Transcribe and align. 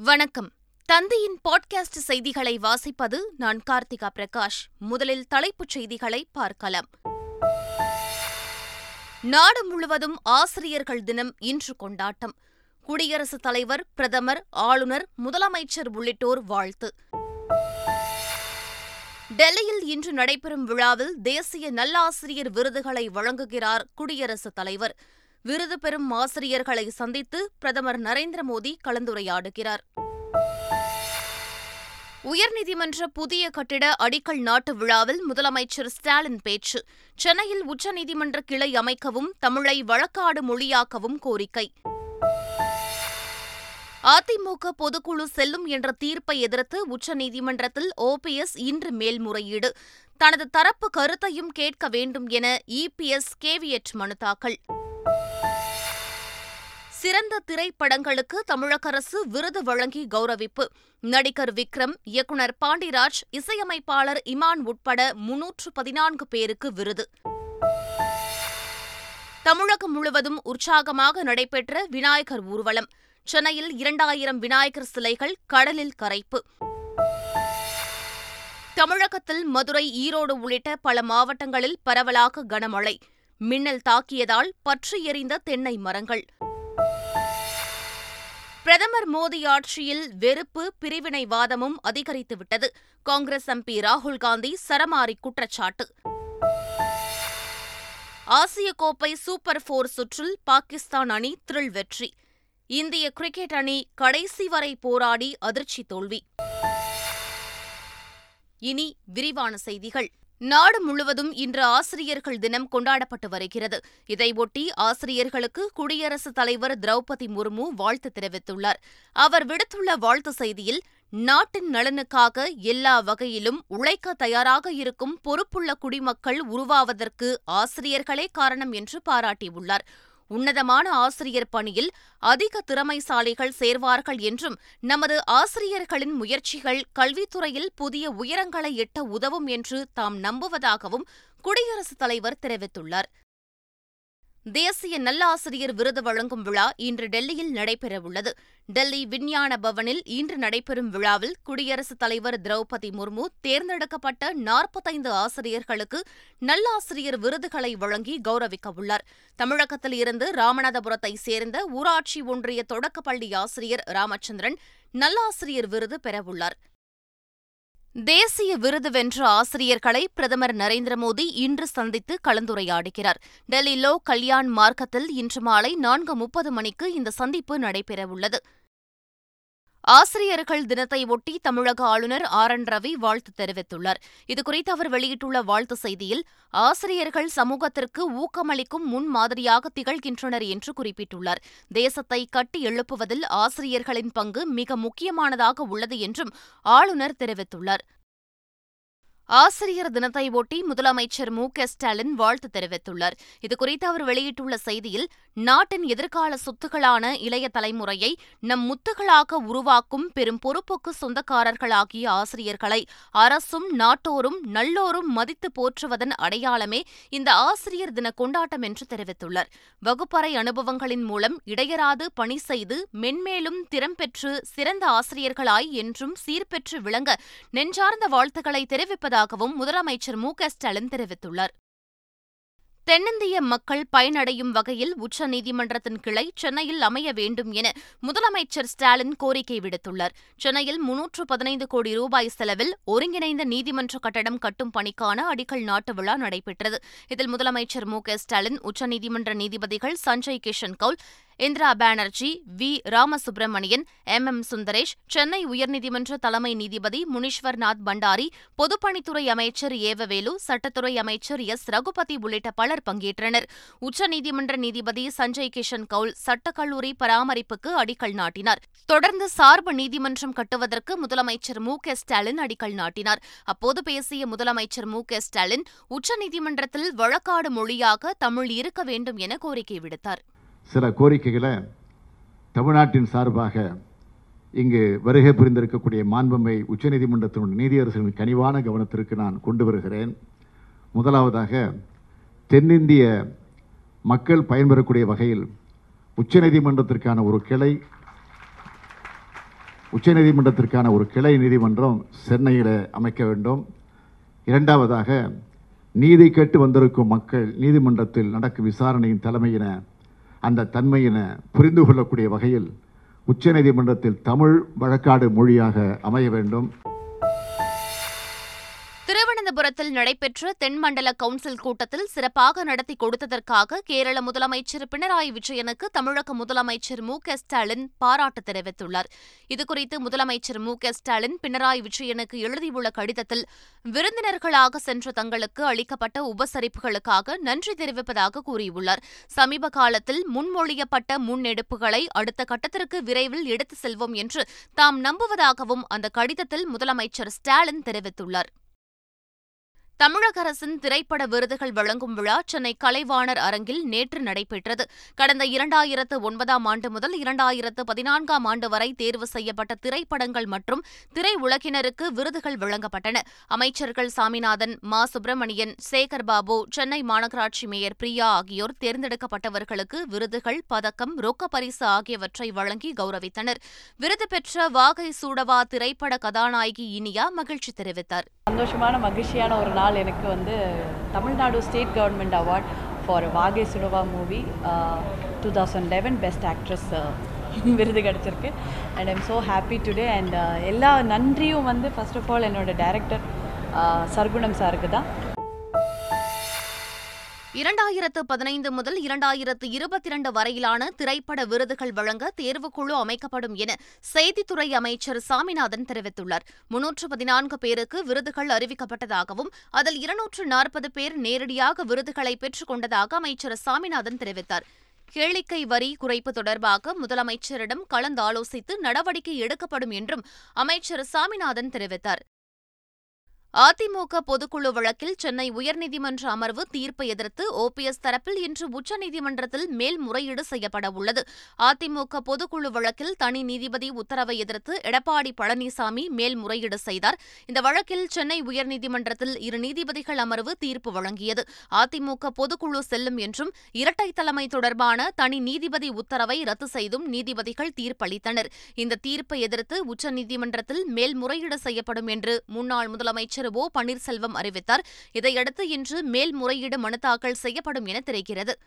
வணக்கம். 0.00 0.50
தந்தையின் 0.84 1.40
பாட்காஸ்ட் 1.48 1.98
செய்திகளை 1.98 2.58
வாசிப்பது 2.58 3.18
நான் 3.36 3.60
கார்த்திகா 3.70 4.08
பிரகாஷ். 4.14 4.64
முதலில் 4.78 5.26
தலைப்புச் 5.26 5.68
செய்திகளை 5.68 6.28
பார்க்கலாம். 6.32 6.88
நாடு 9.22 9.64
முழுவதும் 9.64 10.18
ஆசிரியர்கள் 10.22 11.02
தினம் 11.02 11.34
இன்று 11.38 11.76
கொண்டாட்டம். 11.76 12.34
குடியரசுத் 12.80 13.42
தலைவர் 13.42 13.84
பிரதமர் 13.94 14.46
ஆளுநர் 14.50 15.08
முதலமைச்சர் 15.24 15.88
உள்ளிட்டோர் 15.92 16.44
வாழ்த்து. 16.44 16.94
டெல்லியில் 19.36 19.82
இன்று 19.82 20.12
நடைபெறும் 20.12 20.64
விழாவில் 20.64 21.16
தேசிய 21.22 21.72
நல்லாசிரியர் 21.72 22.50
விருதுகளை 22.50 23.08
வழங்குகிறார் 23.08 23.82
குடியரசுத் 23.94 24.54
தலைவர். 24.54 24.96
விருது 25.48 25.78
பெறும் 25.78 26.10
ஆசிரியர்களை 26.10 26.90
சந்தித்து 26.90 27.50
பிரதமர் 27.58 28.00
நரேந்திர 28.00 28.38
மோடி 28.48 28.72
கலந்துரையாடுகிறார். 28.88 29.82
உயர்நீதிமன்ற 32.24 33.04
புதிய 33.12 33.50
கட்டிட 33.50 33.94
அடிக்கல் 33.98 34.40
நாட்டு 34.40 34.76
விழாவில் 34.76 35.22
முதலமைச்சர் 35.30 35.86
ஸ்டாலின் 35.86 36.40
பேச்சு. 36.42 36.84
சென்னையில் 37.16 37.62
உச்சநீதிமன்ற 37.68 38.38
கிளை 38.46 38.72
அமைக்கவும் 38.72 39.30
தமிழை 39.38 39.84
வழக்காடு 39.84 40.40
மொழியாக்கவும் 40.48 41.18
கோரிக்கை. 41.18 41.72
அதிமுக 44.02 44.68
பொதுக்குழு 44.78 45.22
செல்லும் 45.22 45.66
என்ற 45.66 45.92
தீர்ப்பை 45.92 46.40
எதிர்த்து 46.40 46.86
உச்சநீதிமன்றத்தில் 46.96 47.90
ஓபிஎஸ் 48.00 48.54
இன்று 48.54 48.90
மேல்முறையீடு. 48.90 49.72
தனது 50.16 50.50
தரப்பு 50.50 50.90
கருத்தையும் 50.90 51.48
கேட்க 51.48 51.88
வேண்டும் 51.88 52.28
என 52.28 52.58
இபிஎஸ் 52.66 53.32
கேவியட் 53.44 53.92
மனு 53.92 54.14
தாக்கல். 54.16 54.58
சிறந்த 57.18 57.38
திரைப்படங்களுக்கு 57.46 58.36
தமிழக 58.46 58.88
அரசு 58.88 59.26
விருது 59.26 59.62
வழங்கி 59.62 60.06
கௌரவிப்பு. 60.14 60.64
நடிகர் 61.00 61.52
விக்ரம் 61.52 61.94
இயக்குநர் 62.02 62.56
பாண்டிராஜ் 62.64 63.20
இசையமைப்பாளர் 63.30 64.20
இமான் 64.24 64.62
உட்பட 64.64 65.12
முன்னூற்று 65.14 65.72
பதினான்கு 65.72 66.26
பேருக்கு 66.26 66.72
விருது. 66.72 67.10
தமிழகம் 69.42 69.92
முழுவதும் 69.92 70.40
உற்சாகமாக 70.42 71.22
நடைபெற்ற 71.22 71.86
விநாயகர் 71.88 72.42
ஊர்வலம். 72.42 72.88
சென்னையில் 73.22 73.72
இரண்டாயிரம் 73.72 74.38
விநாயகர் 74.38 74.90
சிலைகள் 74.94 75.36
கடலில் 75.46 75.92
கரைப்பு. 75.96 76.42
தமிழகத்தில் 78.74 79.44
மதுரை 79.44 80.08
ஈரோடு 80.08 80.32
உள்ளிட்ட 80.32 80.76
பல 80.76 81.02
மாவட்டங்களில் 81.02 81.78
பரவலாக 81.82 82.44
கனமழை. 82.44 82.96
மின்னல் 83.38 83.80
தாக்கியதால் 83.88 84.50
பற்றி 84.62 85.04
எறிந்த 85.04 85.40
தென்னை 85.44 85.76
மரங்கள். 85.76 86.24
பிரதமர் 88.68 89.10
மோடி 89.12 89.46
ஆட்சியில் 89.46 90.10
வெறுப்பு 90.18 90.72
பிரிவினைவாதமும் 90.80 91.74
அதிகரித்துவிட்டது. 91.82 92.66
காங்கிரஸ் 93.02 93.50
எம்பி 93.50 93.80
ராகுல் 93.80 94.16
காந்தி 94.16 94.58
சரமாரி 94.68 95.12
குற்றச்சாட்டு. 95.20 95.94
ஆசிய 98.24 98.72
கோப்பை 98.76 99.14
சூப்பர் 99.14 99.62
போர் 99.62 99.86
சுற்றில் 99.86 100.38
பாகிஸ்தான் 100.44 101.08
அணி 101.08 101.36
த்ரில் 101.52 101.70
வெற்றி. 101.70 102.12
இந்திய 102.66 103.10
கிரிக்கெட் 103.10 103.52
அணி 103.52 103.88
கடைசி 103.94 104.48
வரை 104.48 104.76
போராடி 104.76 105.36
அதிர்ச்சி 105.38 105.84
தோல்வி. 105.84 106.24
இனி 108.58 108.96
விரிவான 109.04 109.56
செய்திகள். 109.56 110.10
நாடு 110.38 110.82
முழுவதும் 110.82 111.32
இன்று 111.32 111.62
ஆசிரியர்கள் 111.62 112.38
தினம் 112.38 112.68
கொண்டாடப்பட்டு 112.68 113.28
வருகிறது. 113.28 113.80
இதையொட்டி 114.06 114.68
ஆசிரியர்களுக்கு 114.74 115.70
குடியரசுத் 115.74 116.34
தலைவர் 116.34 116.78
திரௌபதி 116.78 117.26
முர்மு 117.26 117.64
வாழ்த்து 117.76 118.12
தெரிவித்துள்ளார். 118.20 118.80
அவர் 119.12 119.46
விடுத்துள்ள 119.46 119.98
வாழ்த்து 119.98 120.34
செய்தியில் 120.38 120.78
நாட்டின் 121.10 121.74
நலனுக்காக 121.74 122.54
எல்லா 122.56 123.00
வகையிலும் 123.00 123.64
உழைக்க 123.68 124.14
தயாராக 124.14 124.72
இருக்கும் 124.72 125.18
பொறுப்புள்ள 125.22 125.74
குடிமக்கள் 125.74 126.40
உருவாவதற்கு 126.40 127.40
ஆசிரியர்களே 127.44 128.28
காரணம் 128.32 128.72
என்று 128.72 129.00
பாராட்டியுள்ளார். 129.10 129.84
உன்னதமான 130.28 130.90
ஆசிரியர் 130.90 131.48
பணியில் 131.50 131.90
அதிக 132.22 132.62
திறமைசாலிகள் 132.66 133.56
சேர்வார்கள் 133.58 134.20
என்றும் 134.20 134.56
நமது 134.80 135.16
ஆசிரியர்களின் 135.26 136.12
முயற்சிகள் 136.12 136.80
கல்வித்துறையில் 136.98 137.70
புதிய 137.74 138.10
உயரங்களை 138.10 138.72
எட்ட 138.84 139.00
உதவும் 139.00 139.46
என்று 139.46 139.86
தாம் 139.92 140.18
நம்புவதாகவும் 140.22 141.08
குடியரசுத் 141.44 141.98
தலைவர் 141.98 142.38
தெரிவித்துள்ளார். 142.46 143.08
தேசிய 144.52 145.00
நல்லாசிரியர் 145.00 145.74
விருது 145.74 146.02
வழங்கும் 146.02 146.42
விழா 146.42 146.72
இன்று 146.76 147.08
டெல்லியில் 147.08 147.54
நடைபெறவுள்ளது. 147.54 148.30
டெல்லி 148.66 149.06
விஞ்ஞான 149.06 149.56
பவனில் 149.56 150.00
இன்று 150.04 150.36
நடைபெறும் 150.36 150.90
விழாவில் 150.90 151.36
குடியரசுத் 151.42 151.98
தலைவர் 151.98 152.40
திரௌபதி 152.40 152.90
முர்மு 152.90 153.24
தேர்ந்தெடுக்கப்பட்ட 153.40 154.32
நாற்பத்தைந்து 154.32 155.10
ஆசிரியர்களுக்கு 155.10 156.04
நல்லாசிரியர் 156.40 157.18
விருதுகளை 157.18 157.74
வழங்கி 157.76 158.20
கௌரவிக்கவுள்ளார். 158.28 159.04
தமிழகத்தில் 159.36 159.92
இருந்து 159.92 160.30
ராமநாதபுரத்தை 160.30 161.14
சேர்ந்த 161.14 161.66
ஊராட்சி 161.70 162.22
ஒன்றிய 162.22 162.62
தொடக்கப்பள்ளி 162.62 163.34
ஆசிரியர் 163.34 163.82
ராமச்சந்திரன் 163.86 164.58
நல்லாசிரியர் 164.92 165.68
விருது 165.68 166.00
பெறவுள்ளார். 166.02 166.58
தேசிய 167.94 168.56
விருது 168.56 168.90
வென்ற 168.90 169.26
ஆசிரியர்களை 169.26 170.08
பிரதமர் 170.14 170.54
நரேந்திர 170.56 170.94
மோடி 170.94 171.24
இன்று 171.34 171.66
சந்தித்து 171.66 172.18
கலந்துரையாடுகிறார். 172.28 173.18
டெல்லி 173.46 173.82
லோ 173.82 173.96
கல்யாண் 174.02 174.46
மார்க்கத்தில் 174.46 175.08
இன்று 175.10 175.40
மாலை 175.40 175.74
நான்கு 175.76 176.16
முப்பது 176.16 176.52
மணிக்கு 176.52 176.94
இந்த 176.94 177.10
சந்திப்பு 177.10 177.58
நடைபெறவுள்ளது. 177.58 178.38
ஆசிரியர்கள் 179.90 180.66
தினத்தை 180.66 181.04
ஒட்டி 181.04 181.38
தமிழக 181.42 181.84
ஆளுநர் 181.84 182.22
ஆர். 182.22 182.50
என். 182.50 182.64
ரவி 182.64 182.90
வாழ்த்து 182.92 183.32
தெரிவித்துள்ளார். 183.36 184.00
இதுகுறித்து 184.26 184.70
அவர் 184.70 184.88
வெளியிட்டுள்ள 184.88 185.42
வாழ்த்து 185.42 185.76
செய்தியில் 185.82 186.22
ஆசிரியர்கள் 186.50 187.28
சமூகத்திற்கு 187.28 188.02
ஊக்கமளிக்கும் 188.12 188.84
முன்மாதிரியாக 188.84 189.70
திகழ்கின்றனர் 189.80 190.46
என்று 190.48 190.72
குறிப்பிட்டுள்ளார். 190.72 191.40
தேசத்தை 191.68 192.28
கட்டி 192.30 192.66
எழுப்புவதில் 192.66 193.24
ஆசிரியர்களின் 193.28 194.12
பங்கு 194.12 194.46
மிக 194.46 194.76
முக்கியமானதாக 194.76 195.62
உள்ளது 195.62 195.98
என்றும் 195.98 196.34
ஆளுநர் 196.62 197.18
தெரிவித்துள்ளார். 197.18 197.84
ஆசிரியர் 199.30 199.90
தினத்தை 199.90 200.30
ஒட்டி 200.30 200.64
முதலமைச்சர் 200.68 201.30
மு 201.30 201.48
க 201.52 201.66
ஸ்டாலின் 201.66 202.14
வாழ்த்து 202.14 202.48
தெரிவித்துள்ளார். 202.52 203.16
இதுகுறித்து 203.40 203.84
அவர் 203.84 204.04
வெளியிட்டுள்ள 204.04 204.56
செய்தியில் 204.64 205.04
நாட்டின் 205.34 205.82
எதிர்கால 205.82 206.36
சொத்துகளான 206.36 207.12
இளைய 207.20 207.48
தலைமுறையை 207.58 208.14
நம் 208.40 208.62
முத்துகளாக 208.70 209.34
உருவாக்கும் 209.34 210.10
பெரும் 210.12 210.38
பொறுப்புக்கு 210.38 210.92
சொந்தக்காரர்களாகிய 211.00 212.06
ஆசிரியர்களை 212.06 212.86
அரசும் 213.10 213.78
நாட்டோரும் 213.78 214.38
நல்லோரும் 214.52 215.10
மதித்து 215.18 215.50
போற்றுவதன் 215.52 216.14
அடையாளமே 216.16 216.82
இந்த 217.08 217.32
ஆசிரியர் 217.32 217.92
தின 217.92 218.10
கொண்டாட்டம் 218.10 218.62
என்று 218.62 218.86
தெரிவித்துள்ளார். 218.94 219.50
வகுப்பறை 219.78 220.36
அனுபவங்களின் 220.36 221.04
மூலம் 221.04 221.40
இடையராது 221.44 222.06
பணி 222.14 222.36
செய்து 222.38 222.88
மென்மேலும் 222.92 223.60
திறம் 223.68 223.94
பெற்று 223.96 224.44
சிறந்த 224.44 224.86
ஆசிரியர்களாய் 224.86 225.70
என்றும் 225.70 226.16
சீர்பெற்று 226.26 226.80
விளங்க 226.80 227.16
நெஞ்சார்ந்த 227.50 228.06
வாழ்த்துக்களை 228.06 228.66
தெரிவிப்பதாக 228.68 229.16
உள்ளதாகவும் 229.18 229.54
முதலமைச்சர் 229.60 230.18
மு 230.22 230.30
க 230.38 230.48
ஸ்டாலின் 230.48 230.90
தெரிவித்துள்ளார். 230.92 231.52
தென்னிந்திய 232.86 233.36
மக்கள் 233.52 233.82
பயனடையும் 233.96 234.52
வகையில் 234.56 234.92
உச்சநீதிமன்றத்தின் 235.04 235.98
கிளை 236.04 236.24
சென்னையில் 236.34 236.80
அமைய 236.80 237.08
வேண்டும் 237.12 237.50
என 237.52 237.72
முதலமைச்சர் 238.06 238.70
ஸ்டாலின் 238.72 239.14
கோரிக்கை 239.16 239.58
விடுத்துள்ளார். 239.64 240.14
சென்னையில் 240.36 240.80
முன்னூற்று 240.80 241.24
பதினைந்து 241.24 241.66
கோடி 241.66 241.92
ரூபாய் 241.94 242.32
செலவில் 242.36 242.72
ஒருங்கிணைந்த 242.84 243.44
நீதிமன்ற 243.54 243.98
கட்டடம் 243.98 244.38
கட்டும் 244.38 244.72
பணிக்கான 244.76 245.26
அடிக்கல் 245.32 245.66
நாட்டு 245.70 245.94
விழா 245.94 246.16
நடைபெற்றது. 246.16 246.80
இதில் 247.08 247.32
முதலமைச்சர் 247.34 247.88
மு 247.94 248.00
க 248.00 248.16
ஸ்டாலின் 248.16 248.60
உச்சநீதிமன்ற 248.70 249.34
நீதிபதிகள் 249.34 249.98
Sanjay 250.06 250.44
Kishan 250.46 250.78
Kaul 250.78 251.00
Indira 251.40 251.74
Banerjee 251.74 252.42
V. 252.56 252.68
Ramasubramanian 252.88 253.84
M. 254.04 254.26
M. 254.26 254.44
Sundaresh 254.50 254.94
Chennai 255.06 255.46
உயர்நீதிமன்ற 255.46 256.14
தலைமை 256.14 256.54
நீதிபதி 256.54 257.06
முனீஸ்வர்நாத் 257.14 257.82
பண்டாரி 257.86 258.26
பொதுப்பணித்துறை 258.58 259.24
அமைச்சர் 259.26 259.72
ஏவவேலு 259.72 260.34
சட்டத்துறை 260.48 260.94
அமைச்சர் 260.94 261.40
எஸ். 261.40 261.68
ரகுபதி 261.68 262.16
உள்ளிட்ட 262.20 262.50
பலர் 262.50 262.82
பங்கேற்றனர். 262.90 263.46
உச்சநீதிமன்ற 263.80 264.56
நீதிபதி 264.56 265.10
சஞ்சய் 265.18 265.50
கிஷன் 265.56 265.86
கவுல் 265.86 266.14
சட்டக்கல்லூரி 266.26 266.92
பராமரிப்புக்கு 267.04 267.82
அடிக்கல் 267.84 268.12
நாட்டினார். 268.12 268.62
தொடர்ந்து 268.86 269.28
சார்பு 269.28 269.74
நீதிமன்றம் 269.74 270.32
கட்டுவதற்கு 270.32 271.06
முதலமைச்சர் 271.06 271.58
மு. 271.58 271.76
க. 271.76 271.94
ஸ்டாலின் 271.94 272.38
அடிக்கல் 272.38 272.72
நாட்டினார். 272.72 273.22
அப்போது 273.44 273.82
பேசிய 273.82 274.26
முதலமைச்சர் 274.26 274.86
மு. 274.86 275.04
க. 275.04 275.20
ஸ்டாலின் 275.20 275.64
உச்சநீதிமன்றத்தில் 275.90 276.90
வழக்காடு 276.96 277.48
மொழியாக 277.48 278.14
தமிழ் 278.18 278.50
இருக்க 278.50 278.82
வேண்டும் 278.82 279.16
என 279.16 279.36
கோரிக்கை 279.36 279.80
விடுத்தார். 279.80 280.24
சில 280.72 280.92
கோரிக்கைகளை 280.92 281.52
தமிழ்நாட்டின் 282.52 283.06
சார்பாக 283.12 283.76
இங்கு 284.52 285.00
வருகை 285.02 285.30
புரிந்திருக்கக்கூடிய 285.30 286.02
மாண்புமை 286.12 286.54
உச்சநீதிமன்றத்தினுடைய 286.74 287.58
நீதியரசர்களின் 287.62 288.18
கனிவான 288.20 288.60
கவனத்திற்கு 288.62 289.14
நான் 289.16 289.40
கொண்டு 289.40 289.64
வருகிறேன். 289.64 290.16
முதலாவதாக 290.92 291.74
தென்னிந்திய 292.46 293.04
மக்கள் 294.02 294.48
பயன்பெறக்கூடிய 294.48 295.04
வகையில் 295.04 295.44
உச்சநீதிமன்றத்திற்கான 296.22 297.24
ஒரு 297.24 297.40
கிளை 297.40 297.82
உச்சநீதிமன்றத்திற்கான 299.96 300.90
ஒரு 300.90 301.06
கிளை 301.06 301.38
நீதிமன்றம் 301.38 302.06
சென்னையில் 302.10 302.90
அமைக்க 302.90 303.24
வேண்டும். 303.24 303.66
இரண்டாவதாக 304.44 305.32
நீதி 305.92 306.30
கேட்டு 306.30 306.58
வந்திருக்கும் 306.58 307.12
மக்கள் 307.16 307.46
நீதிமன்றத்தில் 307.56 308.30
நடக்கும் 308.30 308.64
விசாரணையின் 308.64 309.24
தலைமையின 309.26 309.82
அந்த 310.40 310.68
தன்மையின 310.72 311.18
புரிந்து 311.52 311.84
கொள்ளக்கூடிய 311.84 312.28
வகையில் 312.28 312.68
உச்சநீதிமன்றத்தில் 313.28 314.20
தமிழ் 314.22 314.56
வழக்காடு 314.80 315.26
மொழியாக 315.30 315.98
அமைய 316.02 316.30
வேண்டும். 316.30 316.68
திருவனந்தபுரத்தில் 319.48 319.96
நடைபெற்ற 319.96 320.50
தென்மண்டல 320.62 321.10
கவுன்சில் 321.20 321.60
கூட்டத்தில் 321.62 322.08
சிறப்பாக 322.14 322.64
நடத்தி 322.68 322.94
கொடுத்ததற்காக 323.02 323.78
கேரள 323.90 324.16
முதலமைச்சர் 324.26 324.84
பினராயி 324.92 325.30
விஜயனுக்கு 325.36 325.86
தமிழக 325.96 326.34
முதலமைச்சர் 326.40 327.02
மு 327.08 327.14
க 327.26 327.36
ஸ்டாலின் 327.36 327.84
பாராட்டு 328.02 328.42
தெரிவித்துள்ளார். 328.50 329.08
இதுகுறித்து 329.54 329.96
முதலமைச்சர் 330.06 330.60
மு 330.66 330.74
க 330.82 330.92
ஸ்டாலின் 330.98 331.38
பினராயி 331.46 331.80
விஜயனுக்கு 331.86 332.36
எழுதியுள்ள 332.48 332.90
கடிதத்தில் 332.90 333.44
விருந்தினர்களாக 333.84 334.82
சென்ற 334.88 335.14
தங்களுக்கு 335.20 335.64
அளிக்கப்பட்ட 335.64 336.34
உபசரிப்புகளுக்காக 336.34 337.38
நன்றி 337.48 337.74
தெரிவிப்பதாக 337.82 338.44
கூறியுள்ளார். 338.50 339.02
சமீப 339.38 339.72
காலத்தில் 339.80 340.22
முன்மொழியப்பட்ட 340.36 341.20
முன்னெடுப்புகளை 341.30 342.04
அடுத்த 342.20 342.44
கட்டத்திற்கு 342.44 343.00
விரைவில் 343.02 343.50
எடுத்து 343.54 343.76
செல்வோம் 343.82 344.16
என்று 344.24 344.44
தாம் 344.74 345.00
நம்புவதாகவும் 345.08 345.86
அந்த 345.88 346.08
கடிதத்தில் 346.20 346.68
முதலமைச்சர் 346.76 347.36
ஸ்டாலின் 347.40 347.84
தெரிவித்துள்ளார். 347.90 348.52
தமிழக 350.02 350.40
அரசின் 350.40 350.78
திரைப்பட 350.78 351.26
விருதுகள் 351.26 351.72
வழங்கும் 351.72 352.14
விழா 352.14 352.42
சென்னை 352.46 352.76
கலைவாணர் 352.84 353.40
அரங்கில் 353.46 353.84
நேற்று 353.84 354.20
நடைபெற்றது. 354.20 354.88
கடந்த 355.14 355.44
இரண்டாயிரத்து 355.44 356.20
ஒன்பதாம் 356.20 356.64
ஆண்டு 356.64 356.90
முதல் 356.90 357.20
இரண்டாயிரத்து 357.22 357.82
பதினான்காம் 357.84 358.44
ஆண்டு 358.44 358.68
வரை 358.68 358.92
தேர்வு 358.92 359.26
செய்யப்பட்ட 359.26 359.74
திரைப்படங்கள் 359.74 360.46
மற்றும் 360.46 360.84
திரை 361.12 361.34
உலகினருக்கு 361.34 362.12
விருதுகள் 362.12 362.56
வழங்கப்பட்டன. 362.56 363.16
அமைச்சர்கள் 363.46 364.08
சாமிநாதன் 364.08 364.78
மா. 364.80 365.04
சுப்பிரமணியன் 365.04 365.74
சேகர் 365.90 366.24
பாபு 366.24 366.66
சென்னை 366.70 367.02
மாநகராட்சி 367.02 367.66
மேயர் 367.66 367.98
பிரியா 367.98 368.26
ஆகியோர் 368.26 368.74
தேர்ந்தெடுக்கப்பட்டவர்களுக்கு 368.80 370.00
விருதுகள் 370.06 370.62
பதக்கம் 370.66 371.20
ரொக்க 371.20 371.44
பரிசு 371.50 371.86
ஆகியவற்றை 371.86 372.50
வழங்கி 372.50 372.92
கௌரவித்தனர். 372.92 373.60
விருது 373.96 374.28
பெற்ற 374.28 374.68
வாகை 374.68 375.12
சூடவா 375.22 375.60
திரைப்பட 375.60 376.16
கதாநாயகி 376.16 377.00
இனியா 377.00 377.28
மகிழ்ச்சி 377.30 377.72
தெரிவித்தார். 377.82 378.28
சந்தோஷமான 378.50 378.98
மகிழ்ச்சியான 378.98 379.58
ஒரு 379.58 379.70
நாள். 379.70 379.86
எனக்கு 380.02 380.26
வந்து 380.34 380.54
Tamil Nadu 381.16 381.58
state 381.68 381.94
government 381.96 382.36
award 382.40 382.68
for 383.04 383.26
Vaagai 383.38 383.64
Sooda Vaa 383.72 384.02
movie 384.14 384.40
two 385.42 385.50
thousand 385.58 385.90
eleven 385.94 386.18
best 386.24 386.46
actress 386.52 386.90
விருது 387.78 388.00
கிடச்சிருக்கு. 388.08 388.50
And 388.96 389.08
I'm 389.14 389.24
so 389.30 389.36
happy 389.50 389.78
today 389.86 390.06
and 390.18 390.36
எல்லா 390.72 390.92
நன்றியும் 391.12 391.68
வந்து 391.72 391.90
ஃபர்ஸ்ட் 391.96 392.20
ஆஃப் 392.20 392.30
ஆல் 392.34 392.48
என்னோட 392.50 392.74
டேரக்டர் 392.84 393.24
uh, 393.80 394.02
சர்க்குணம் 394.16 394.58
சாருக்கு 394.62 394.90
தான். 394.96 395.08
இரண்டாயிரத்து 397.58 398.20
பதினைந்து 398.26 398.70
முதல் 398.72 398.98
இரண்டாயிரத்து 399.02 399.66
இருபத்தி 399.76 400.08
இரண்டு 400.08 400.32
வரையிலான 400.32 400.88
திரைப்பட 400.96 401.44
விருதுகள் 401.44 401.92
வழங்க 401.92 402.32
தேர்வுக்குழு 402.36 402.94
அமைக்கப்படும் 403.04 403.54
என 403.54 403.76
செய்தித்துறை 404.14 404.66
அமைச்சர் 404.72 405.20
சாமிநாதன் 405.20 405.86
தெரிவித்துள்ளார். 405.88 406.44
முன்னூற்று 406.68 407.08
பதினான்கு 407.08 407.58
பேருக்கு 407.58 408.04
விருதுகள் 408.04 408.48
அறிவிக்கப்பட்டதாகவும் 408.48 409.50
அதில் 409.70 409.98
இருநூற்று 410.00 410.46
நாற்பது 410.46 410.90
பேர் 410.90 411.16
நேரடியாக 411.16 411.84
விருதுகளை 411.84 412.36
பெற்றுக் 412.36 412.66
கொண்டதாக 412.66 413.16
அமைச்சர் 413.16 413.56
சாமிநாதன் 413.56 414.16
தெரிவித்தார். 414.16 414.66
கேளிக்கை 415.16 415.62
வரி 415.62 415.96
குறைப்பு 416.00 416.28
தொடர்பாக 416.28 416.96
முதலமைச்சரிடம் 417.02 417.84
கலந்தாலோசித்து 417.94 418.76
நடவடிக்கை 418.78 419.36
எடுக்கப்படும் 419.36 419.90
என்றும் 419.90 420.26
அமைச்சர் 420.54 421.04
சாமிநாதன் 421.04 421.70
தெரிவித்தார். 421.70 422.24
அதிமுக 423.54 424.18
பொதுக்குழு 424.26 424.70
வழக்கில் 424.72 425.14
சென்னை 425.16 425.44
உயர்நீதிமன்ற 425.50 426.24
அமர்வு 426.24 426.62
தீர்ப்பை 426.70 427.08
எதிர்த்து 427.08 427.44
ஓபிஎஸ் 427.62 428.00
தரப்பில் 428.02 428.38
இன்று 428.46 428.66
உச்சநீதிமன்றத்தில் 428.78 429.64
மேல்முறையீடு 429.68 430.44
செய்யப்பட 430.44 430.90
உள்ளது. 430.90 431.22
அதிமுக 431.58 432.20
பொதுக்குழு 432.26 432.70
வழக்கில் 432.70 433.14
தனி 433.18 433.42
நீதிபதி 433.42 433.90
உத்தரவை 433.90 434.38
எதிர்த்து 434.38 434.80
எடப்பாடி 434.84 435.32
பழனிசாமி 435.40 436.04
மேல்முறையீடு 436.08 436.78
செய்தார். 436.78 437.18
இந்த 437.46 437.60
வழக்கில் 437.60 438.04
சென்னை 438.08 438.42
உயர்நீதிமன்றத்தில் 438.42 439.34
இரு 439.38 439.58
நீதிபதிகள் 439.58 440.18
அமர்வு 440.18 440.54
தீர்ப்பு 440.58 440.92
வழங்கியது. 440.98 441.44
அதிமுக 441.82 442.32
பொதுக்குழு 442.40 442.82
செல்லும் 442.90 443.16
என்றும் 443.16 443.54
இரட்டை 443.72 444.08
தலைமை 444.12 444.46
தொடர்பான 444.46 445.08
தனி 445.14 445.40
நீதிபதி 445.40 445.88
உத்தரவை 445.88 446.38
ரத்து 446.42 446.66
செய்தும் 446.66 447.08
நீதிபதிகள் 447.08 447.74
தீர்ப்பளித்தனர். 447.80 448.50
இந்த 448.74 449.00
தீர்ப்பை 449.08 449.40
எதிர்த்து 449.40 449.84
உச்சநீதிமன்றத்தில் 449.94 450.84
மேல்முறையீடு 450.84 451.58
செய்யப்படும் 451.58 452.06
என்று 452.06 452.36
முன்னாள் 452.46 452.88
முதலமைச்சர் 452.88 453.37
அமைச்சர் 453.38 453.52
ஓ. 453.52 453.68
பன்னீர்செல்வம் 453.78 454.36
அறிவித்தார். 454.36 454.84
இதையடுத்து 455.12 455.68
இன்று 455.68 456.02
மேல்முறையீடு 456.02 456.78
மனு 456.78 456.98
தாக்கல் 456.98 457.34
செய்யப்படும் 457.34 457.86
என 457.86 458.00
தெரிகிறது. 458.00 458.58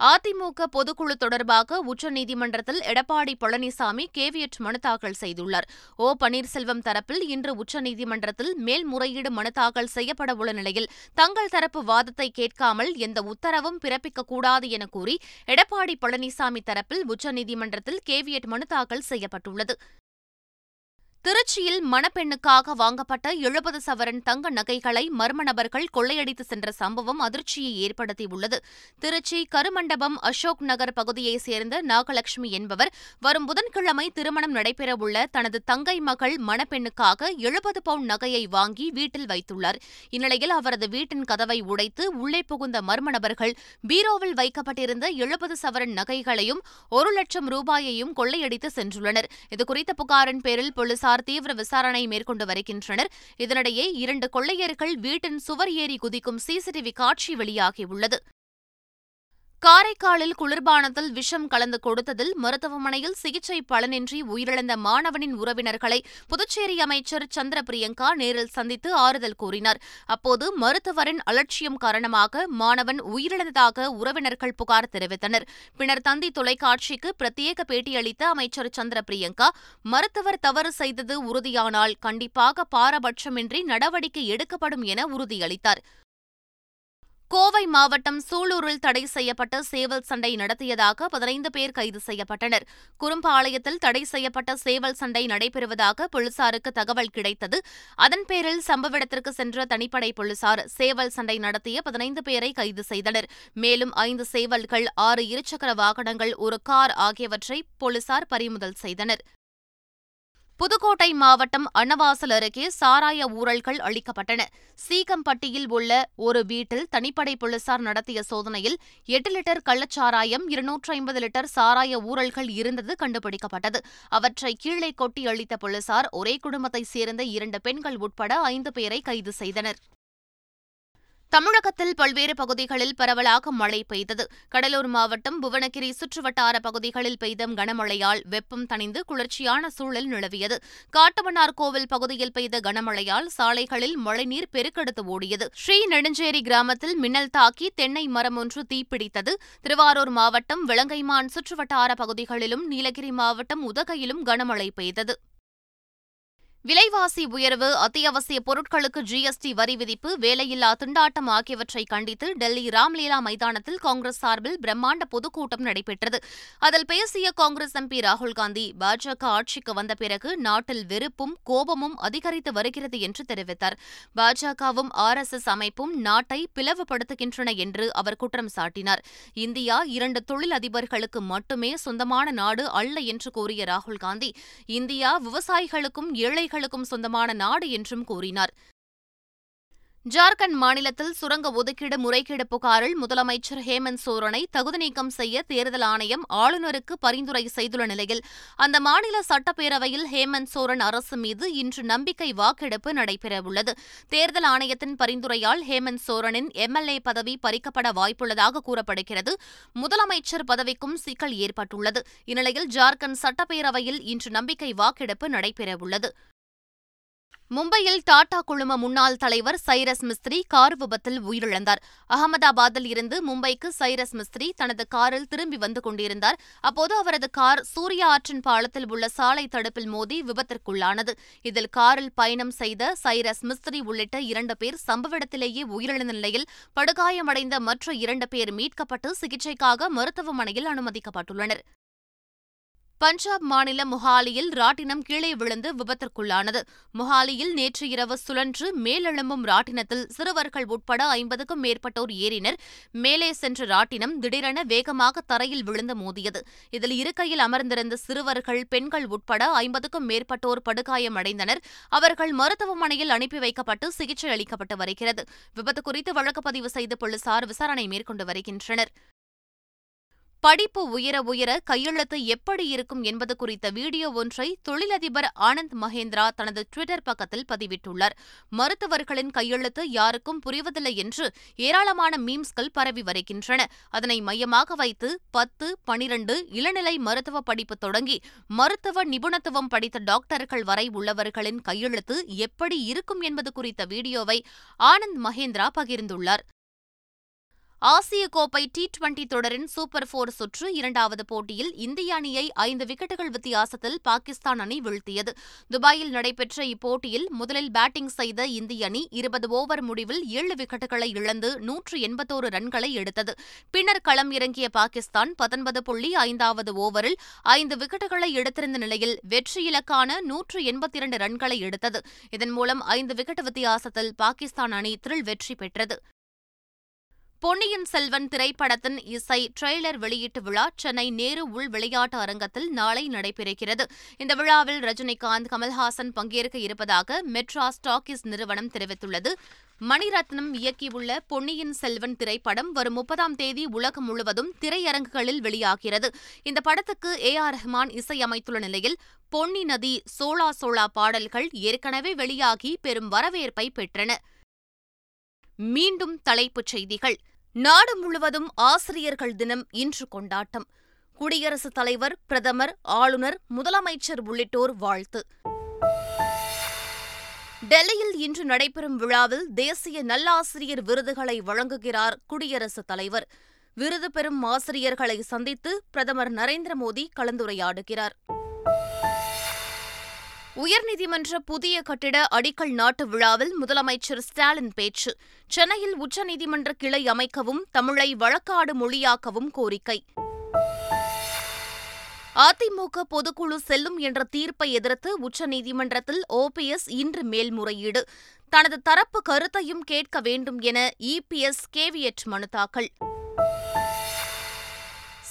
அதிமுக 0.00 0.62
பொதுக்குழு 0.72 1.14
தொடர்பாக 1.14 1.84
உச்சநீதிமன்றத்தில் 1.84 2.80
எடப்பாடி 2.80 3.34
பழனிசாமி 3.40 4.04
கேவியட் 4.18 4.58
மனு 4.58 4.78
தாக்கல் 4.78 5.20
செய்துள்ளார். 5.20 5.66
ஓ. 5.96 6.14
பன்னீர்செல்வம் 6.20 6.82
தரப்பில் 6.84 7.22
இன்று 7.28 7.54
உச்சநீதிமன்றத்தில் 7.54 8.54
மேல்முறையீடு 8.54 9.30
மனு 9.30 9.52
தாக்கல் 9.52 9.88
செய்யப்படவுள்ள 9.94 10.52
நிலையில் 10.52 10.90
தங்கள் 11.14 11.48
தரப்பு 11.48 11.84
வாதத்தை 11.84 12.30
கேட்காமல் 12.30 12.94
எந்த 12.94 13.22
உத்தரவும் 13.22 13.78
பிறப்பிக்கக்கூடாது 13.84 14.68
என 14.68 14.86
கூறி 14.86 15.18
எடப்பாடி 15.46 15.94
பழனிசாமி 16.00 16.60
தரப்பில் 16.66 17.04
உச்சநீதிமன்றத்தில் 17.06 18.00
கேவியட் 18.10 18.46
மனு 18.46 18.66
தாக்கல் 18.66 19.08
செய்யப்பட்டுள்ளது. 19.08 19.76
திருச்சியில் 21.26 21.82
மணப்பெண்ணுக்காக 21.92 22.72
வாங்கப்பட்ட 22.74 23.30
எழுபது 23.30 23.80
சவரன் 23.86 24.22
தங்க 24.22 24.50
நகைகளை 24.50 25.10
மர்ம 25.18 25.42
நபர்கள் 25.42 25.86
கொள்ளையடித்து 25.92 26.40
சென்ற 26.40 26.72
சம்பவம் 26.72 27.18
அதிர்ச்சியை 27.18 27.72
ஏற்படுத்தியுள்ளது. 27.82 28.58
திருச்சி 28.98 29.48
கருமண்டபம் 29.54 30.16
அசோக் 30.20 30.62
நகர் 30.62 30.92
பகுதியைச் 30.92 31.40
சேர்ந்த 31.40 31.82
நாகலட்சுமி 31.82 32.50
என்பவர் 32.50 32.92
வரும் 33.20 33.46
புதன்கிழமை 33.46 34.10
திருமணம் 34.10 34.54
நடைபெறவுள்ள 34.54 35.24
தனது 35.30 35.60
தங்கை 35.64 36.00
மகள் 36.00 36.34
மணப்பெண்ணுக்காக 36.46 37.36
எழுபது 37.36 37.82
பவுண்ட் 37.82 38.12
நகையை 38.12 38.42
வாங்கி 38.48 38.90
வீட்டில் 38.90 39.26
வைத்துள்ளார். 39.26 39.78
இந்நிலையில் 40.10 40.50
அவரது 40.50 40.88
வீட்டின் 40.88 41.24
கதவை 41.24 41.60
உடைத்து 41.60 42.18
உள்ளே 42.18 42.42
புகுந்த 42.42 42.80
மர்ம 42.80 43.14
நபர்கள் 43.16 43.54
பீரோவில் 43.88 44.34
வைக்கப்பட்டிருந்த 44.34 45.08
எழுபது 45.08 45.56
சவரன் 45.62 45.96
நகைகளையும் 46.00 46.64
ஒரு 46.88 47.12
லட்சம் 47.12 47.48
ரூபாயையும் 47.48 48.12
கொள்ளையடித்து 48.12 48.70
சென்றுள்ளனர். 48.74 49.30
இதுகுறித்த 49.56 49.94
புகாரின் 49.96 50.40
பேரில் 50.40 50.72
போலீசார் 50.72 51.10
போலீசார் 51.12 51.30
தீவிர 51.30 51.52
விசாரணை 51.52 52.06
மேற்கொண்டு 52.06 52.44
வருகின்றனர். 52.46 53.10
இதனிடையே 53.38 53.86
இரண்டு 53.94 54.28
கொள்ளையர்கள் 54.28 54.94
வீட்டின் 54.96 55.38
சுவர் 55.38 55.72
ஏறி 55.72 55.96
குதிக்கும் 55.96 56.38
சிசிடிவி 56.46 56.92
காட்சி 56.92 57.34
வெளியாகியுள்ளது. 57.34 58.18
காரைக்காலில் 59.64 60.32
குளிர்பானத்தில் 60.38 61.10
விஷம் 61.16 61.44
கலந்து 61.50 61.78
கொடுத்ததில் 61.86 62.30
மருத்துவமனையில் 62.44 63.14
சிகிச்சை 63.20 63.58
பலனின்றி 63.72 64.18
உயிரிழந்த 64.34 64.74
மாணவனின் 64.86 65.34
உறவினர்களை 65.42 65.98
புதுச்சேரி 66.30 66.76
அமைச்சர் 66.86 67.26
சந்திர 67.36 67.60
பிரியங்கா 67.68 68.08
நேரில் 68.22 68.50
சந்தித்து 68.56 68.88
ஆறுதல் 69.04 69.38
கூறினார். 69.42 69.80
அப்போது 70.14 70.48
மருத்துவரின் 70.64 71.22
அலட்சியம் 71.32 71.78
காரணமாக 71.84 72.44
மாணவன் 72.62 73.00
உயிரிழந்ததாக 73.14 73.86
உறவினர்கள் 74.00 74.56
புகார் 74.62 74.92
தெரிவித்தனர். 74.96 75.48
பின்னர் 75.78 76.04
தந்தி 76.08 76.30
தொலைக்காட்சிக்கு 76.40 77.10
பிரத்யேக 77.22 77.70
பேட்டியளித்த 77.72 78.22
அமைச்சர் 78.34 78.74
சந்திர 78.80 79.00
பிரியங்கா 79.10 79.50
மருத்துவர் 79.94 80.42
தவறு 80.48 80.72
செய்தது 80.82 81.16
உறுதியானால் 81.30 81.98
கண்டிப்பாக 82.00 82.66
பாரபட்சமின்றி 82.76 83.62
நடவடிக்கை 83.72 84.26
எடுக்கப்படும் 84.26 84.86
என 84.94 85.06
உறுதியளித்தார். 85.16 85.82
கோவை 87.32 87.66
மாவட்டம் 87.66 88.18
சூலூரில் 88.30 88.80
தடை 88.80 89.06
செய்யப்பட்ட 89.06 89.62
சேவல் 89.62 90.02
சண்டை 90.02 90.36
நடத்தியதாக 90.36 91.08
பதினைந்து 91.08 91.50
பேர் 91.50 91.70
கைது 91.70 92.00
செய்யப்பட்டனர். 92.06 92.64
குறும்பாளையத்தில் 93.00 93.78
தடை 93.78 94.02
செய்யப்பட்ட 94.04 94.56
சேவல் 94.56 94.94
சண்டை 94.94 95.26
நடைபெறுவதாக 95.26 96.08
போலீசாருக்கு 96.10 96.72
தகவல் 96.72 97.10
கிடைத்தது. 97.10 97.60
அதன் 97.96 98.24
பேரில் 98.26 98.62
சம்பவ 98.68 98.94
இடத்திற்கு 98.94 99.32
சென்ற 99.32 99.64
தனிப்படை 99.64 100.12
போலீசார் 100.14 100.64
சேவல் 100.78 101.08
சண்டை 101.08 101.38
நடத்திய 101.38 101.80
பதினைந்து 101.82 102.22
பேரை 102.22 102.52
கைது 102.52 102.82
செய்தனர். 102.82 103.30
மேலும் 103.52 103.92
ஐந்து 103.92 104.24
சேவல்கள் 104.24 104.86
ஆறு 104.94 105.22
இருசக்கர 105.22 105.74
வாகனங்கள் 105.74 106.34
ஒரு 106.34 106.58
கார் 106.62 106.90
ஆகியவற்றை 107.08 107.64
போலீசார் 107.78 108.26
பறிமுதல் 108.26 108.80
செய்தனர். 108.84 109.24
புதுக்கோட்டை 110.60 111.12
மாவட்டம் 111.12 111.64
அன்னவாசல் 111.78 112.32
அருகே 112.32 112.70
சாராய 112.80 113.26
ஊழல்கள் 113.28 113.78
அளிக்கப்பட்டன. 113.78 114.42
சீக்கம்பட்டியில் 114.88 115.66
உள்ள 115.68 116.10
ஒரு 116.16 116.44
வீட்டில் 116.46 116.86
தனிப்படை 116.96 117.34
போலீசார் 117.38 117.80
நடத்திய 117.80 118.22
சோதனையில் 118.22 118.76
எட்டு 119.04 119.30
லிட்டர் 119.34 119.62
கள்ளச்சாராயம் 119.68 120.44
இருநூற்று 120.46 120.92
ஐம்பது 120.94 121.20
லிட்டர் 121.20 121.48
சாராய 121.56 122.00
ஊழல்கள் 122.02 122.48
இருந்தது 122.48 122.94
கண்டுபிடிக்கப்பட்டது. 123.02 123.80
அவற்றை 124.08 124.56
கீழே 124.58 124.90
கொட்டி 124.90 125.26
அளித்த 125.26 125.56
போலீசார் 125.56 126.08
ஒரே 126.10 126.36
குடும்பத்தைச் 126.36 126.92
சேர்ந்த 126.94 127.24
இரண்டு 127.24 127.60
பெண்கள் 127.60 127.96
உட்பட 127.96 128.40
ஐந்து 128.54 128.72
பேரை 128.72 129.00
கைது 129.00 129.32
செய்தனர். 129.32 129.80
தமிழகத்தில் 131.34 131.94
பல்வேறு 131.94 132.34
பகுதிகளில் 132.34 132.94
பரவலாக 132.96 133.52
மழை 133.52 133.84
பெய்தது. 133.88 134.30
கடலூர் 134.48 134.86
மாவட்டம் 134.86 135.42
புவனகிரி 135.42 135.90
சுற்றுவட்டார 135.90 136.58
பகுதிகளில் 136.62 137.16
பெய்த 137.18 137.46
கனமழையால் 137.46 138.20
வெப்பம் 138.28 138.66
தணிந்து 138.66 139.00
குளிர்ச்சியான 139.06 139.68
சூழல் 139.68 140.08
நிலவியது. 140.08 140.56
காட்டுமன்னார்கோவில் 140.92 141.88
பகுதியில் 141.88 142.32
பெய்த 142.32 142.60
கனமழையால் 142.60 143.26
சாலைகளில் 143.26 143.96
மழைநீர் 143.96 144.50
பெருக்கெடுத்து 144.52 145.04
ஓடியது. 145.06 145.48
ஸ்ரீ 145.54 145.86
நெடுஞ்சேரி 145.90 146.42
கிராமத்தில் 146.42 146.96
மின்னல் 146.96 147.30
தாக்கி 147.30 147.72
தென்னை 147.74 148.08
மரம் 148.08 148.36
ஒன்று 148.36 148.66
தீப்பிடித்தது. 148.74 149.34
திருவாரூர் 149.62 150.10
மாவட்டம் 150.10 150.68
விளங்கைமான் 150.68 151.34
சுற்றுவட்டார 151.34 151.92
பகுதிகளிலும் 151.94 152.66
நீலகிரி 152.66 153.10
மாவட்டம் 153.10 153.70
உதகையிலும் 153.72 154.24
கனமழை 154.24 154.70
பெய்தது. 154.74 155.16
விலைவாசி 156.64 157.24
உயர்வு 157.24 157.76
அத்தியாவசிய 157.76 158.40
பொருட்களுக்கு 158.46 159.00
ஜிஎஸ்டி 159.10 159.50
வரி 159.50 159.76
விதிப்பு 159.76 160.10
வேலையில்லா 160.20 160.68
திண்டாட்டம் 160.82 161.28
ஆகியவற்றை 161.36 161.82
கண்டித்து 161.84 162.26
டெல்லி 162.32 162.68
ராம்லீலா 162.68 163.18
மைதானத்தில் 163.20 163.78
காங்கிரஸ் 163.78 164.18
சார்பில் 164.18 164.58
பிரம்மாண்ட 164.66 165.04
பொதுக்கூட்டம் 165.08 165.60
நடைபெற்றது. 165.60 166.18
அதில் 166.58 166.86
பேசிய 166.86 167.30
காங்கிரஸ் 167.30 167.74
எம்பி 167.76 167.98
ராகுல்காந்தி 168.00 168.72
பாஜக 168.80 169.24
ஆட்சிக்கு 169.30 169.74
வந்த 169.74 169.94
பிறகு 169.94 170.36
நாட்டில் 170.36 170.86
வெறுப்பும் 170.86 171.34
கோபமும் 171.44 171.96
அதிகரித்து 171.96 172.52
வருகிறது 172.52 173.00
என்று 173.00 173.24
தெரிவித்தார். 173.32 173.76
பாஜகவும் 174.16 174.92
ஆர் 175.06 175.18
எஸ் 175.18 175.32
எஸ் 175.32 175.48
அமைப்பும் 175.48 175.96
நாட்டை 176.00 176.48
பிளவுபடுத்துகின்றன 176.54 177.56
என்று 177.56 177.92
அவர் 177.92 178.16
குற்றம் 178.16 178.52
சாட்டினார். 178.56 179.02
இந்தியா 179.34 179.82
இரண்டு 179.96 180.24
தொழில் 180.24 180.56
அதிபர்களுக்கு 180.60 181.22
மட்டுமே 181.34 181.72
சொந்தமான 181.76 182.30
நாடு 182.30 182.70
அல்ல 182.70 182.96
என்று 183.00 183.30
கூறிய 183.30 183.64
ராகுல்காந்தி 183.64 184.32
இந்தியா 184.66 185.20
விவசாயிகளுக்கும் 185.28 186.10
ஏழை 186.14 186.48
விவசாயிகளுக்கும் 186.52 186.82
சொந்தமான 186.82 187.32
நாடு 187.32 187.70
என்றும் 187.70 188.04
கூறினார். 188.04 188.54
ஜார்க்கண்ட் 190.10 190.50
மாநிலத்தில் 190.50 191.12
சுரங்க 191.12 191.50
ஒதுக்கீடு 191.50 191.98
முறைகேடு 191.98 192.46
புகாரில் 192.46 192.96
முதலமைச்சர் 193.02 193.60
ஹேமந்த் 193.66 194.02
சோரனை 194.06 194.44
தகுதி 194.50 194.76
நீக்கம் 194.76 195.10
செய்ய 195.10 195.42
தேர்தல் 195.42 195.80
ஆணையம் 195.80 196.24
ஆளுநருக்கு 196.32 196.92
பரிந்துரை 197.00 197.46
செய்துள்ள 197.46 197.86
நிலையில் 197.86 198.22
அந்த 198.56 198.80
மாநில 198.80 199.20
சட்டப்பேரவையில் 199.28 200.04
ஹேமந்த் 200.12 200.50
சோரன் 200.54 200.80
அரசு 200.80 201.16
மீது 201.16 201.54
இன்று 201.54 201.82
நம்பிக்கை 201.82 202.32
வாக்கெடுப்பு 202.32 202.92
நடைபெறவுள்ளது. 202.92 203.70
தேர்தல் 204.08 204.42
ஆணையத்தின் 204.42 204.96
பரிந்துரையால் 204.96 205.62
ஹேமந்த் 205.68 206.04
சோரனின் 206.08 206.52
எம்எல்ஏ 206.52 207.00
பதவி 207.00 207.38
பறிக்கப்பட 207.42 207.92
வாய்ப்புள்ளதாக 207.96 208.56
கூறப்படுகிறது. 208.56 209.36
முதலமைச்சர் 209.74 210.44
பதவிக்கும் 210.46 210.96
சிக்கல் 210.96 211.34
ஏற்பட்டுள்ளது. 211.34 212.06
இந்நிலையில் 212.24 212.68
ஜார்க்கண்ட் 212.68 213.22
சட்டப்பேரவையில் 213.22 214.00
இன்று 214.00 214.30
நம்பிக்கை 214.30 214.72
வாக்கெடுப்பு 214.72 215.28
நடைபெறவுள்ளது. 215.28 216.10
மும்பையில் 217.56 217.98
டாடா 218.04 218.38
குழும 218.40 218.76
முன்னாள் 218.76 219.16
தலைவர் 219.16 219.58
சைரஸ் 219.66 220.02
மிஸ்திரி 220.02 220.38
கார் 220.46 220.76
விபத்தில் 220.76 221.18
உயிரிழந்தார். 221.22 221.80
அகமதாபாத்தில் 222.10 222.86
இருந்து 222.86 223.16
மும்பைக்கு 223.28 223.68
சைரஸ் 223.78 224.14
மிஸ்திரி 224.18 224.48
தனது 224.56 224.84
காரில் 224.88 225.26
திரும்பி 225.28 225.56
வந்து 225.56 225.80
கொண்டிருந்தார். 225.80 226.38
அப்போது 226.60 226.94
அவரது 226.94 227.30
கார் 227.30 227.62
சூர்யா 227.62 228.08
ஆற்றின் 228.08 228.40
பாலத்தில் 228.40 228.88
உள்ள 228.88 229.08
சாலை 229.08 229.46
தடுப்பில் 229.46 229.86
மோதி 229.86 230.22
விபத்திற்குள்ளானது. 230.22 231.14
இதில் 231.42 231.70
காரில் 231.70 232.10
பயணம் 232.14 232.54
செய்த 232.60 232.94
சைரஸ் 233.04 233.44
மிஸ்திரி 233.50 233.80
உள்ளிட்ட 233.80 234.20
இரண்டு 234.20 234.56
பேர் 234.56 234.80
சம்பவ 234.86 235.14
இடத்திலேயே 235.14 235.64
உயிரிழந்த 235.76 236.16
நிலையில் 236.18 236.48
படுகாயமடைந்த 236.80 237.58
மற்ற 237.58 237.94
இரண்டு 238.04 238.28
பேர் 238.28 238.54
மீட்கப்பட்டு 238.54 239.10
சிகிச்சைக்காக 239.22 239.88
மருத்துவமனையில் 239.98 240.70
அனுமதிக்கப்பட்டுள்ளனர். 240.74 241.62
பஞ்சாப் 243.02 243.42
மாநிலம் 243.42 243.92
மொஹாலியில் 243.92 244.50
ராட்டினம் 244.54 245.00
கீழே 245.04 245.34
விழுந்து 245.34 245.74
விபத்திற்குள்ளானது. 245.74 246.60
மொஹாலியில் 246.98 247.52
நேற்று 247.52 247.88
இரவு 247.88 248.16
சுழன்று 248.16 248.66
மேலெழும்பும் 248.84 249.44
ராட்டினத்தில் 249.44 250.04
சிறுவர்கள் 250.06 250.64
உட்பட 250.64 251.06
ஐம்பதுக்கும் 251.06 251.62
மேற்பட்டோர் 251.62 252.12
ஏறினர். 252.24 252.58
மேலே 252.92 253.32
சென்ற 253.32 253.66
ராட்டினம் 253.66 254.14
திடீரென 254.20 254.62
வேகமாக 254.62 255.20
தரையில் 255.20 255.62
விழுந்து 255.62 255.96
மோதியது. 255.96 256.42
இதில் 256.70 256.90
இருக்கையில் 256.90 257.38
அமர்ந்திருந்த 257.38 257.96
சிறுவர்கள் 257.96 258.66
பெண்கள் 258.66 259.06
உட்பட 259.06 259.50
ஐம்பதுக்கும் 259.50 260.08
மேற்பட்டோர் 260.08 260.62
படுகாயமடைந்தனர். 260.70 261.62
அவர்கள் 261.88 262.32
மருத்துவமனையில் 262.32 263.10
அனுப்பி 263.10 263.38
வைக்கப்பட்டு 263.38 263.92
சிகிச்சை 263.92 264.30
அளிக்கப்பட்டு 264.30 264.76
வருகிறது. 264.76 265.24
விபத்து 265.54 265.82
குறித்து 265.82 266.12
வழக்கு 266.12 266.42
பதிவு 266.42 266.70
செய்து 266.70 266.96
போலீசார் 266.96 267.46
விசாரணை 267.46 267.86
மேற்கொண்டு 267.86 268.24
வருகின்றனர். 268.24 268.92
படிப்பு 270.44 270.82
உயர 270.90 271.16
உயர 271.22 271.50
கையெழுத்து 271.64 272.16
எப்படி 272.24 272.64
இருக்கும் 272.68 273.02
என்பது 273.02 273.36
குறித்த 273.36 273.66
வீடியோ 273.70 274.10
ஒன்றை 274.10 274.46
தொழிலதிபர் 274.68 275.28
ஆனந்த் 275.48 275.74
மகேந்திரா 275.80 276.24
தனது 276.38 276.62
டுவிட்டர் 276.72 277.04
பக்கத்தில் 277.04 277.44
பதிவிட்டுள்ளார். 277.48 278.14
மருத்துவர்களின் 278.48 279.30
கையெழுத்து 279.30 279.82
யாருக்கும் 279.90 280.40
புரிவதில்லை 280.46 280.94
என்று 280.94 281.26
ஏராளமான 281.56 282.18
மீம்ஸ்கள் 282.18 282.72
பரவி 282.72 283.02
வருகின்றன. 283.02 283.66
அதனை 283.90 284.20
மையமாக 284.20 284.74
வைத்து 284.74 285.10
பத்து 285.30 285.68
பனிரண்டு 285.84 286.36
இளநிலை 286.50 286.98
மருத்துவ 286.98 287.40
படிப்பு 287.40 287.76
தொடங்கி 287.76 288.22
மருத்துவ 288.46 289.04
நிபுணத்துவம் 289.04 289.70
படித்த 289.70 289.98
டாக்டர்கள் 289.98 290.64
வரை 290.64 290.88
உள்ளவர்களின் 290.94 291.60
கையெழுத்து 291.60 292.24
எப்படி 292.26 292.78
இருக்கும் 292.84 293.20
என்பது 293.20 293.52
குறித்த 293.52 293.84
வீடியோவை 293.84 294.38
ஆனந்த் 294.80 295.22
மகேந்திரா 295.24 295.68
பகிர்ந்துள்ளார். 295.80 296.44
ஆசிய 297.90 298.28
கோப்பை 298.28 298.68
டி 298.72 298.90
டுவெண்டி 298.94 299.24
தொடரின் 299.26 299.66
சூப்பர் 299.66 300.06
போர் 300.10 300.30
சுற்று 300.30 300.74
இரண்டாவது 300.74 301.24
போட்டியில் 301.24 301.74
இந்திய 301.76 302.14
அணியை 302.14 302.52
ஐந்து 302.52 302.84
விக்கெட்டுகள் 302.84 303.30
வித்தியாசத்தில் 303.30 303.98
பாகிஸ்தான் 304.02 304.58
அணி 304.58 304.80
வீழ்த்தியது. 304.80 305.32
துபாயில் 305.68 306.10
நடைபெற்ற 306.10 306.64
இப்போட்டியில் 306.64 307.26
முதலில் 307.30 307.70
பேட்டிங் 307.70 308.08
செய்த 308.08 308.46
இந்திய 308.46 308.86
அணி 308.86 309.08
இருபது 309.10 309.48
ஓவர் 309.48 309.82
முடிவில் 309.82 310.22
ஏழு 310.28 310.54
விக்கெட்டுகளை 310.54 311.08
இழந்து 311.16 311.60
நூற்று 311.60 311.98
எண்பத்தோரு 311.98 312.50
ரன்களை 312.56 312.90
எடுத்தது. 312.92 313.34
பின்னர் 313.70 314.02
களம் 314.02 314.30
இறங்கிய 314.30 314.68
பாகிஸ்தான் 314.68 315.34
பத்தொன்பது 315.34 315.82
புள்ளி 315.82 316.14
ஐந்தாவது 316.14 316.74
ஓவரில் 316.74 317.18
ஐந்து 317.42 317.76
விக்கெட்டுகளை 317.76 318.30
எடுத்திருந்த 318.32 318.78
நிலையில் 318.78 319.20
வெற்றி 319.28 319.70
இலக்கான 319.70 320.20
நூற்று 320.20 320.60
எண்பத்தி 320.60 320.94
இரண்டு 320.94 321.16
ரன்களை 321.16 321.58
எடுத்தது. 321.58 322.00
இதன் 322.30 322.50
மூலம் 322.50 322.80
ஐந்து 322.80 323.14
விக்கெட் 323.14 323.42
வித்தியாசத்தில் 323.42 324.14
பாகிஸ்தான் 324.16 324.70
அணி 324.70 324.98
த்ரில் 325.06 325.24
வெற்றி 325.24 325.54
பெற்றது. 325.54 325.98
பொன்னியின் 327.42 327.84
செல்வன் 327.84 328.28
திரைப்படத்தின் 328.28 329.04
இசை 329.04 329.52
ட்ரெய்லர் 329.60 329.96
வெளியீட்டு 329.96 330.42
விழா 330.42 330.70
சென்னை 330.76 331.10
நேரு 331.10 331.50
உள் 331.50 331.68
விளையாட்டு 331.68 332.18
அரங்கத்தில் 332.18 332.70
நாளை 332.70 333.08
நடைபெறுகிறது. 333.08 333.84
இந்த 334.16 334.34
விழாவில் 334.34 334.80
ரஜினிகாந்த் 334.80 335.48
கமல்ஹாசன் 335.50 336.08
பங்கேற்க 336.14 336.58
இருப்பதாக 336.58 337.22
மெட்ரா 337.32 337.68
ஸ்டாக்கிஸ் 337.68 338.22
நிறுவனம் 338.22 338.70
தெரிவித்துள்ளது. 338.70 339.32
மணிரத்னம் 339.80 340.52
இயக்கியுள்ள 340.52 341.18
பொன்னியின் 341.26 341.72
செல்வன் 341.72 342.16
திரைப்படம் 342.16 342.72
வரும் 342.72 342.94
முப்பதாம் 342.94 343.34
தேதி 343.34 343.64
உலகம் 343.64 344.04
முழுவதும் 344.04 344.54
திரையரங்குகளில் 344.60 345.38
வெளியாகிறது. 345.38 346.10
இந்த 346.42 346.60
படத்துக்கு 346.60 347.22
ஏ 347.22 347.36
ஆர் 347.36 347.54
ரஹ்மான் 347.54 348.02
இசையமைத்துள்ள 348.02 348.58
நிலையில் 348.58 348.96
பொன்னி 349.28 349.64
நதி 349.64 350.02
சோளா 350.18 350.50
சோளா 350.60 350.84
பாடல்கள் 350.84 351.48
ஏற்கனவே 351.52 352.14
வெளியாகி 352.14 352.78
பெரும் 352.80 353.08
வரவேற்பை 353.08 353.72
பெற்றன. 353.74 354.14
மீண்டும் 355.56 356.20
தலைப்புச் 356.22 356.66
செய்திகள். 356.66 357.16
நாடு 357.54 357.96
முழுவதும் 357.96 358.48
ஆசிரியர்கள் 358.54 359.34
தினம் 359.34 359.66
இன்று 359.70 360.08
கொண்டாட்டம். 360.08 360.66
குடியரசுத் 361.14 361.74
தலைவர் 361.74 362.16
பிரதமர் 362.26 362.76
ஆளுநர் 362.82 363.38
முதலமைச்சர் 363.56 364.20
உள்ளிட்டோர் 364.24 364.76
வாழ்த்து. 364.76 365.26
டெல்லியில் 367.68 368.16
இன்று 368.16 368.44
நடைபெறும் 368.44 368.96
விழாவில் 368.96 369.46
தேசிய 369.54 370.04
நல்லாசிரியர் 370.04 370.82
விருதுகளை 370.82 371.40
வழங்குகிறார் 371.40 372.12
குடியரசுத் 372.26 372.86
தலைவர். 372.86 373.28
விருது 373.74 374.10
பெறும் 374.10 374.42
ஆசிரியர்களை 374.42 375.20
சந்தித்து 375.20 375.82
பிரதமர் 375.90 376.32
நரேந்திர 376.32 376.70
மோடி 376.80 377.06
கலந்துரையாடுகிறார். 377.20 378.40
உயர்நீதிமன்ற 380.56 381.36
புதிய 381.44 381.82
கட்டிட 381.82 382.26
அடிக்கல் 382.30 382.72
நாட்டு 382.72 383.08
விழாவில் 383.08 383.54
முதலமைச்சர் 383.64 384.18
ஸ்டாலின் 384.18 384.72
பேச்சு. 384.74 385.16
சென்னையில் 385.48 385.96
உச்சநீதிமன்ற 386.00 386.72
கிளை 386.78 387.04
அமைக்கவும் 387.04 387.62
தமிழை 387.70 388.16
வழக்காடு 388.16 388.72
மொழியாக்கவும் 388.80 389.50
கோரிக்கை. 389.52 390.04
அதிமுக 392.34 393.02
பொதுக்குழு 393.10 393.54
செல்லும் 393.54 393.98
என்ற 393.98 394.24
தீர்ப்பை 394.24 394.72
எதிர்த்து 394.72 395.18
உச்சநீதிமன்றத்தில் 395.28 396.20
ஓபிஎஸ் 396.28 396.86
இன்று 396.86 397.22
மேல்முறையீடு. 397.22 398.08
தனது 398.48 398.82
தரப்பு 398.82 399.22
கருத்தையும் 399.22 399.82
கேட்க 399.82 400.20
வேண்டும் 400.20 400.60
என 400.60 400.90
இபிஎஸ் 400.98 401.64
கேவியட் 401.76 402.24
மனு 402.24 402.48
தாக்கல். 402.48 402.90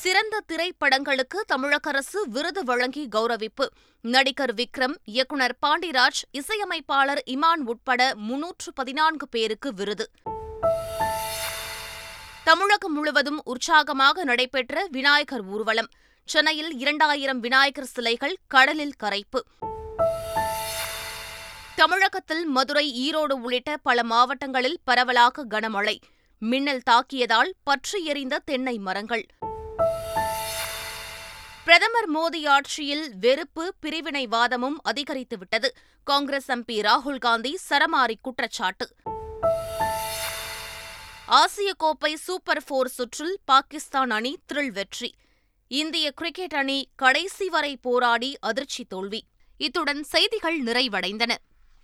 சிறந்த 0.01 0.41
திரைப்படங்களுக்கு 0.47 1.39
தமிழக 1.45 1.89
அரசு 1.89 2.27
விருது 2.27 2.63
வழங்கி 2.63 3.07
கௌரவிப்பு. 3.15 3.65
நடிகர் 4.01 4.53
விக்ரம் 4.53 4.95
இயக்குநர் 5.03 5.55
பாண்டிராஜ் 5.65 6.21
இசையமைப்பாளர் 6.31 7.21
இமான் 7.25 7.63
உட்பட 7.65 8.15
முன்னூற்று 8.15 8.73
பதினான்கு 8.73 9.27
பேருக்கு 9.27 9.73
விருது. 9.73 10.09
தமிழகம் 12.43 12.93
முழுவதும் 12.93 13.41
உற்சாகமாக 13.43 14.23
நடைபெற்ற 14.23 14.87
விநாயகர் 14.91 15.43
ஊர்வலம். 15.43 15.89
சென்னையில் 16.23 16.71
இரண்டாயிரம் 16.77 17.39
விநாயகர் 17.39 17.91
சிலைகள் 17.95 18.37
கடலில் 18.47 18.95
கரைப்பு. 18.97 19.43
தமிழகத்தில் 21.75 22.45
மதுரை 22.45 22.87
ஈரோடு 23.07 23.31
உள்ளிட்ட 23.31 23.77
பல 23.77 24.03
மாவட்டங்களில் 24.03 24.79
பரவலாக 24.83 25.45
கனமழை. 25.45 25.97
மின்னல் 26.39 26.81
தாக்கியதால் 26.91 27.51
பற்றி 27.63 28.05
எறிந்த 28.05 28.41
தென்னை 28.45 28.77
மரங்கள். 28.77 29.25
பிரதமர் 31.63 32.09
மோடி 32.15 32.47
ஆட்சியில் 32.47 33.11
வெறுப்பு 33.19 33.73
பிரிவினைவாதமும் 33.81 34.75
அதிகரித்துவிட்டது. 34.91 35.67
காங்கிரஸ் 36.03 36.51
எம்பி 36.51 36.81
ராகுல் 36.81 37.17
காந்தி 37.17 37.59
சரமாரி 37.69 38.13
குற்றச்சாட்டு. 38.21 38.95
ஆசிய 41.25 41.73
கோப்பை 41.77 42.15
சூப்பர் 42.15 42.63
போர் 42.67 42.87
சுற்றில் 42.87 43.39
பாகிஸ்தான் 43.45 44.09
அணி 44.09 44.37
த்ரில் 44.53 44.71
வெற்றி. 44.71 45.13
இந்திய 45.67 46.11
கிரிக்கெட் 46.11 46.53
அணி 46.53 46.89
கடைசி 46.95 47.49
வரை 47.49 47.77
போராடி 47.77 48.37
அதிர்ச்சி 48.39 48.85
தோல்வி. 48.85 49.23
இத்துடன் 49.57 50.03
செய்திகள் 50.03 50.63
நிறைவடைந்தன. 50.63 51.35